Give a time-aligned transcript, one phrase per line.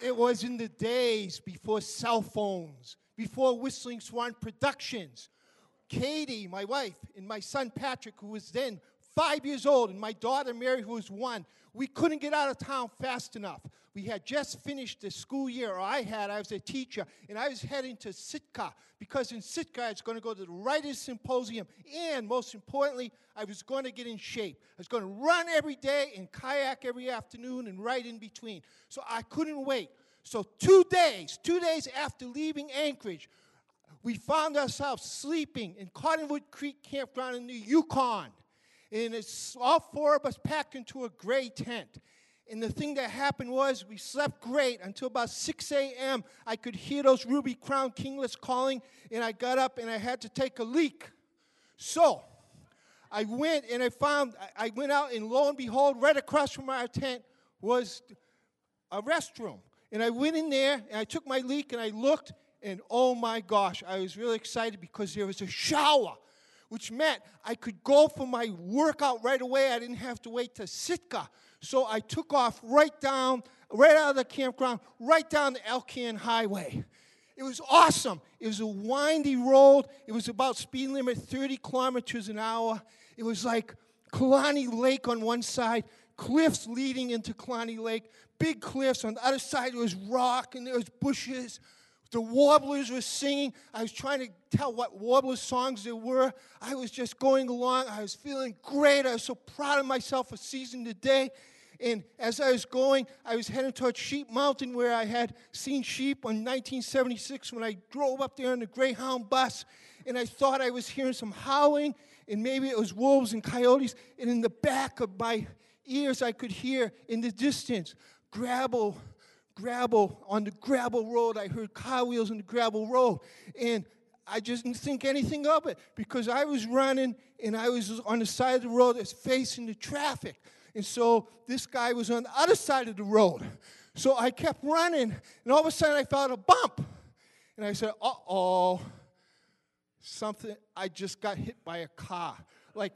[0.00, 5.30] It was in the days before cell phones, before Whistling Swan Productions.
[5.88, 8.80] Katie, my wife, and my son Patrick, who was then
[9.14, 12.58] five years old, and my daughter Mary, who was one, we couldn't get out of
[12.58, 13.60] town fast enough.
[13.96, 17.38] We had just finished the school year, or I had, I was a teacher, and
[17.38, 20.50] I was heading to Sitka because in Sitka I was going to go to the
[20.50, 24.58] Writers Symposium, and most importantly, I was going to get in shape.
[24.60, 28.60] I was going to run every day and kayak every afternoon and write in between.
[28.90, 29.88] So I couldn't wait.
[30.24, 33.30] So, two days, two days after leaving Anchorage,
[34.02, 38.26] we found ourselves sleeping in Cottonwood Creek Campground in the Yukon.
[38.92, 41.98] And it's all four of us packed into a gray tent.
[42.50, 46.22] And the thing that happened was we slept great until about 6 a.m.
[46.46, 50.20] I could hear those ruby crown kinglets calling, and I got up and I had
[50.20, 51.10] to take a leak.
[51.76, 52.22] So
[53.10, 56.70] I went and I found, I went out, and lo and behold, right across from
[56.70, 57.22] our tent
[57.60, 58.02] was
[58.92, 59.58] a restroom.
[59.90, 63.14] And I went in there and I took my leak and I looked, and oh
[63.14, 66.16] my gosh, I was really excited because there was a shower
[66.68, 69.72] which meant I could go for my workout right away.
[69.72, 71.28] I didn't have to wait to Sitka.
[71.60, 73.42] So I took off right down,
[73.72, 76.84] right out of the campground, right down the Alcan Highway.
[77.36, 78.20] It was awesome.
[78.40, 79.86] It was a windy road.
[80.06, 82.80] It was about speed limit 30 kilometers an hour.
[83.16, 83.74] It was like
[84.12, 85.84] Kluane Lake on one side,
[86.16, 89.04] cliffs leading into Kluane Lake, big cliffs.
[89.04, 91.60] On the other side, there was rock and there was bushes.
[92.10, 93.52] The warblers were singing.
[93.74, 96.32] I was trying to tell what warbler songs there were.
[96.60, 97.86] I was just going along.
[97.88, 99.06] I was feeling great.
[99.06, 101.30] I was so proud of myself for seizing the day.
[101.80, 105.82] And as I was going, I was heading towards Sheep Mountain where I had seen
[105.82, 109.64] sheep in 1976 when I drove up there on the Greyhound bus.
[110.06, 111.94] And I thought I was hearing some howling,
[112.28, 113.94] and maybe it was wolves and coyotes.
[114.18, 115.46] And in the back of my
[115.84, 117.94] ears, I could hear in the distance
[118.30, 118.96] gravel
[119.56, 121.36] gravel, on the gravel road.
[121.36, 123.18] I heard car wheels on the gravel road.
[123.60, 123.84] And
[124.26, 128.20] I just didn't think anything of it because I was running and I was on
[128.20, 130.40] the side of the road that's facing the traffic.
[130.74, 133.42] And so this guy was on the other side of the road.
[133.94, 135.14] So I kept running,
[135.44, 136.84] and all of a sudden I felt a bump.
[137.56, 138.82] And I said, uh oh,
[140.00, 142.36] something, I just got hit by a car.
[142.74, 142.92] Like,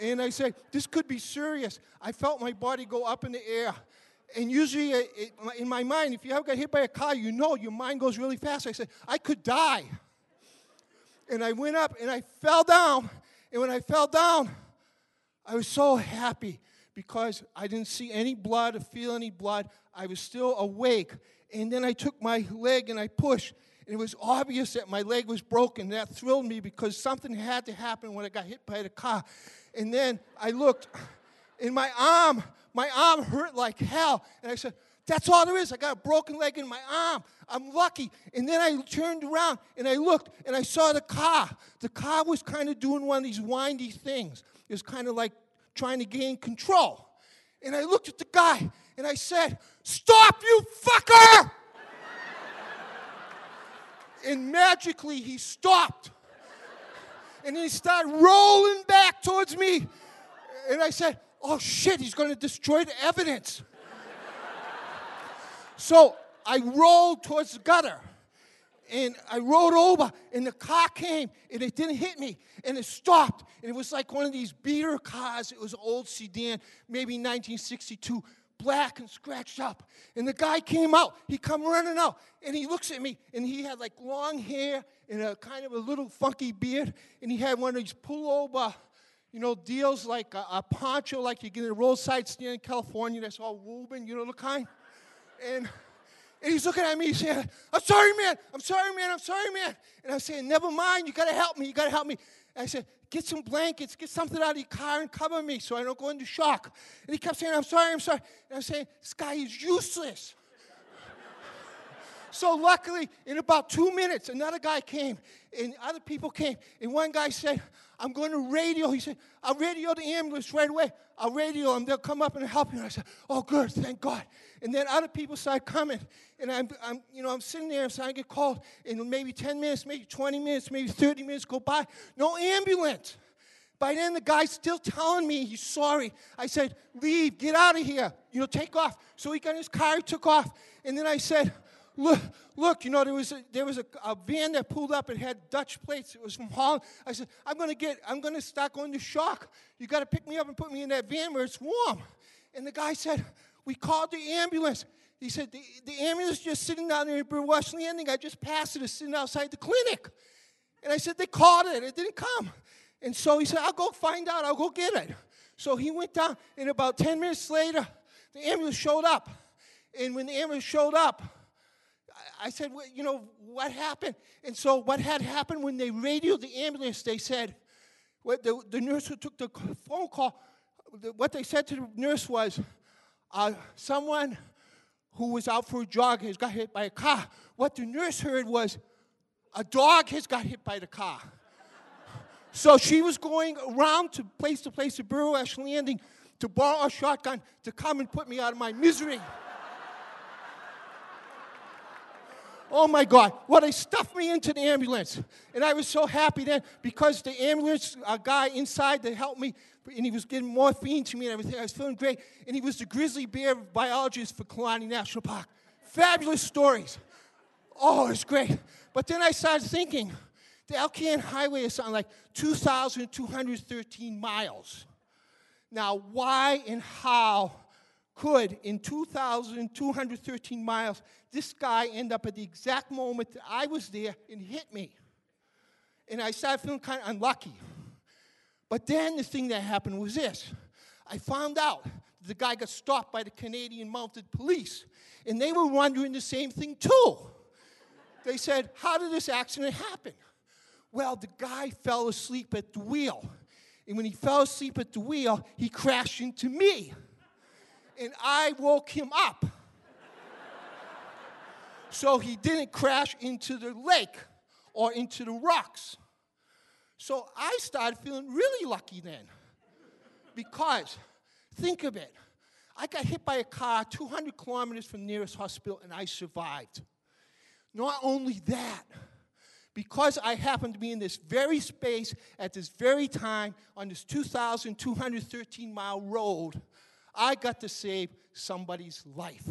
[0.00, 1.80] and I said, this could be serious.
[2.00, 3.74] I felt my body go up in the air
[4.34, 5.02] and usually uh,
[5.58, 8.00] in my mind, if you ever got hit by a car, you know your mind
[8.00, 8.66] goes really fast.
[8.66, 9.84] I said, I could die.
[11.30, 13.08] And I went up and I fell down.
[13.52, 14.50] And when I fell down,
[15.44, 16.60] I was so happy
[16.94, 19.68] because I didn't see any blood or feel any blood.
[19.94, 21.12] I was still awake.
[21.54, 23.54] And then I took my leg and I pushed.
[23.86, 25.90] And it was obvious that my leg was broken.
[25.90, 29.22] That thrilled me because something had to happen when I got hit by the car.
[29.74, 30.88] And then I looked,
[31.60, 32.42] and my arm
[32.76, 34.22] my arm hurt like hell.
[34.42, 34.74] And I said,
[35.06, 35.72] That's all there is.
[35.72, 37.24] I got a broken leg in my arm.
[37.48, 38.10] I'm lucky.
[38.34, 41.48] And then I turned around and I looked and I saw the car.
[41.80, 44.44] The car was kind of doing one of these windy things.
[44.68, 45.32] It was kind of like
[45.74, 47.08] trying to gain control.
[47.62, 51.50] And I looked at the guy and I said, Stop, you fucker!
[54.26, 56.10] and magically he stopped.
[57.42, 59.86] And he started rolling back towards me.
[60.68, 63.62] And I said, oh shit, he's going to destroy the evidence.
[65.76, 68.00] so I rolled towards the gutter
[68.90, 72.84] and I rolled over, and the car came, and it didn't hit me, and it
[72.84, 73.44] stopped.
[73.62, 75.52] And it was like one of these beater cars.
[75.52, 78.22] It was an old sedan, maybe 1962,
[78.58, 79.82] black and scratched up.
[80.14, 81.16] And the guy came out.
[81.28, 84.84] He come running out, and he looks at me, and he had like long hair
[85.08, 88.74] and a kind of a little funky beard, and he had one of these pullover
[89.36, 92.58] you know, deals like a, a poncho like you get in a roadside stand in
[92.58, 94.66] California that's all woven, you know the kind?
[95.46, 95.68] And,
[96.40, 99.76] and he's looking at me, saying, I'm sorry, man, I'm sorry, man, I'm sorry, man.
[100.04, 102.16] And I'm saying, never mind, you gotta help me, you gotta help me.
[102.54, 105.58] And I said, get some blankets, get something out of your car and cover me
[105.58, 106.74] so I don't go into shock.
[107.06, 108.20] And he kept saying, I'm sorry, I'm sorry.
[108.48, 110.34] And I'm saying, this guy is useless.
[112.36, 115.18] So luckily, in about two minutes, another guy came,
[115.58, 117.62] and other people came, and one guy said,
[117.98, 118.90] I'm going to radio.
[118.90, 120.92] He said, I'll radio the ambulance right away.
[121.18, 121.84] I'll radio them.
[121.86, 122.78] They'll come up and help you.
[122.78, 124.22] And I said, Oh, good, thank God.
[124.60, 126.00] And then other people started coming.
[126.38, 128.60] And I'm, I'm you know, I'm sitting there, so I get called.
[128.84, 131.86] And maybe 10 minutes, maybe 20 minutes, maybe 30 minutes go by.
[132.16, 133.16] No ambulance.
[133.78, 136.12] By then, the guy's still telling me he's sorry.
[136.38, 138.96] I said, Leave, get out of here, you know, take off.
[139.16, 140.50] So he got in his car, he took off.
[140.84, 141.52] And then I said,
[141.96, 142.20] look,
[142.56, 145.10] look, you know, there was a, there was a, a van that pulled up.
[145.10, 146.14] It had Dutch plates.
[146.14, 146.82] It was from Holland.
[147.06, 149.50] I said, I'm going to get, I'm going to start going to shock.
[149.78, 151.98] You got to pick me up and put me in that van where it's warm.
[152.54, 153.24] And the guy said,
[153.64, 154.84] we called the ambulance.
[155.20, 158.08] he said, the, the ambulance just sitting down there in Burwash Landing.
[158.08, 158.82] I just passed it.
[158.82, 160.08] It's sitting outside the clinic.
[160.82, 161.82] And I said, they called it.
[161.82, 162.50] It didn't come.
[163.02, 164.44] And so he said, I'll go find out.
[164.44, 165.10] I'll go get it.
[165.56, 167.86] So he went down, and about 10 minutes later,
[168.34, 169.30] the ambulance showed up.
[169.98, 171.22] And when the ambulance showed up,
[172.40, 174.14] I said, well, you know, what happened?
[174.44, 177.54] And so what had happened when they radioed the ambulance, they said,
[178.22, 179.48] what the, the nurse who took the
[179.88, 180.40] phone call,
[181.16, 182.60] what they said to the nurse was,
[183.32, 184.36] uh, someone
[185.12, 187.26] who was out for a jog has got hit by a car.
[187.56, 188.78] What the nurse heard was,
[189.54, 191.20] a dog has got hit by the car.
[192.52, 196.00] so she was going around to place to place to at Burwash Landing
[196.38, 199.20] to borrow a shotgun to come and put me out of my misery.
[202.70, 205.22] Oh my God, Well, they stuffed me into the ambulance.
[205.54, 209.54] And I was so happy then because the ambulance uh, guy inside that helped me,
[209.94, 211.58] and he was giving morphine to me and everything.
[211.58, 212.18] I was feeling great.
[212.46, 215.46] And he was the grizzly bear biologist for Kluane National Park.
[215.92, 216.98] Fabulous stories.
[217.80, 218.58] Oh, it's great.
[218.92, 220.10] But then I started thinking
[220.66, 224.86] the Alcan Highway is something like 2,213 miles.
[225.70, 227.52] Now, why and how
[228.16, 233.88] could, in 2,213 miles, this guy end up at the exact moment that I was
[233.88, 234.90] there and hit me?
[236.08, 237.52] And I started feeling kind of unlucky.
[238.68, 240.50] But then the thing that happened was this
[241.06, 241.86] I found out
[242.26, 244.86] the guy got stopped by the Canadian Mounted Police,
[245.26, 247.18] and they were wondering the same thing too.
[248.24, 250.14] They said, How did this accident happen?
[250.90, 253.30] Well, the guy fell asleep at the wheel.
[253.86, 256.92] And when he fell asleep at the wheel, he crashed into me
[258.00, 259.44] and I woke him up.
[261.90, 264.16] so he didn't crash into the lake
[264.72, 265.96] or into the rocks.
[266.98, 269.24] So I started feeling really lucky then.
[270.34, 270.98] Because,
[271.54, 272.12] think of it,
[272.76, 276.82] I got hit by a car 200 kilometers from the nearest hospital and I survived.
[277.72, 278.84] Not only that,
[279.74, 284.04] because I happened to be in this very space at this very time on this
[284.04, 286.60] 2,213 mile road,
[287.16, 289.44] I got to save somebody's life.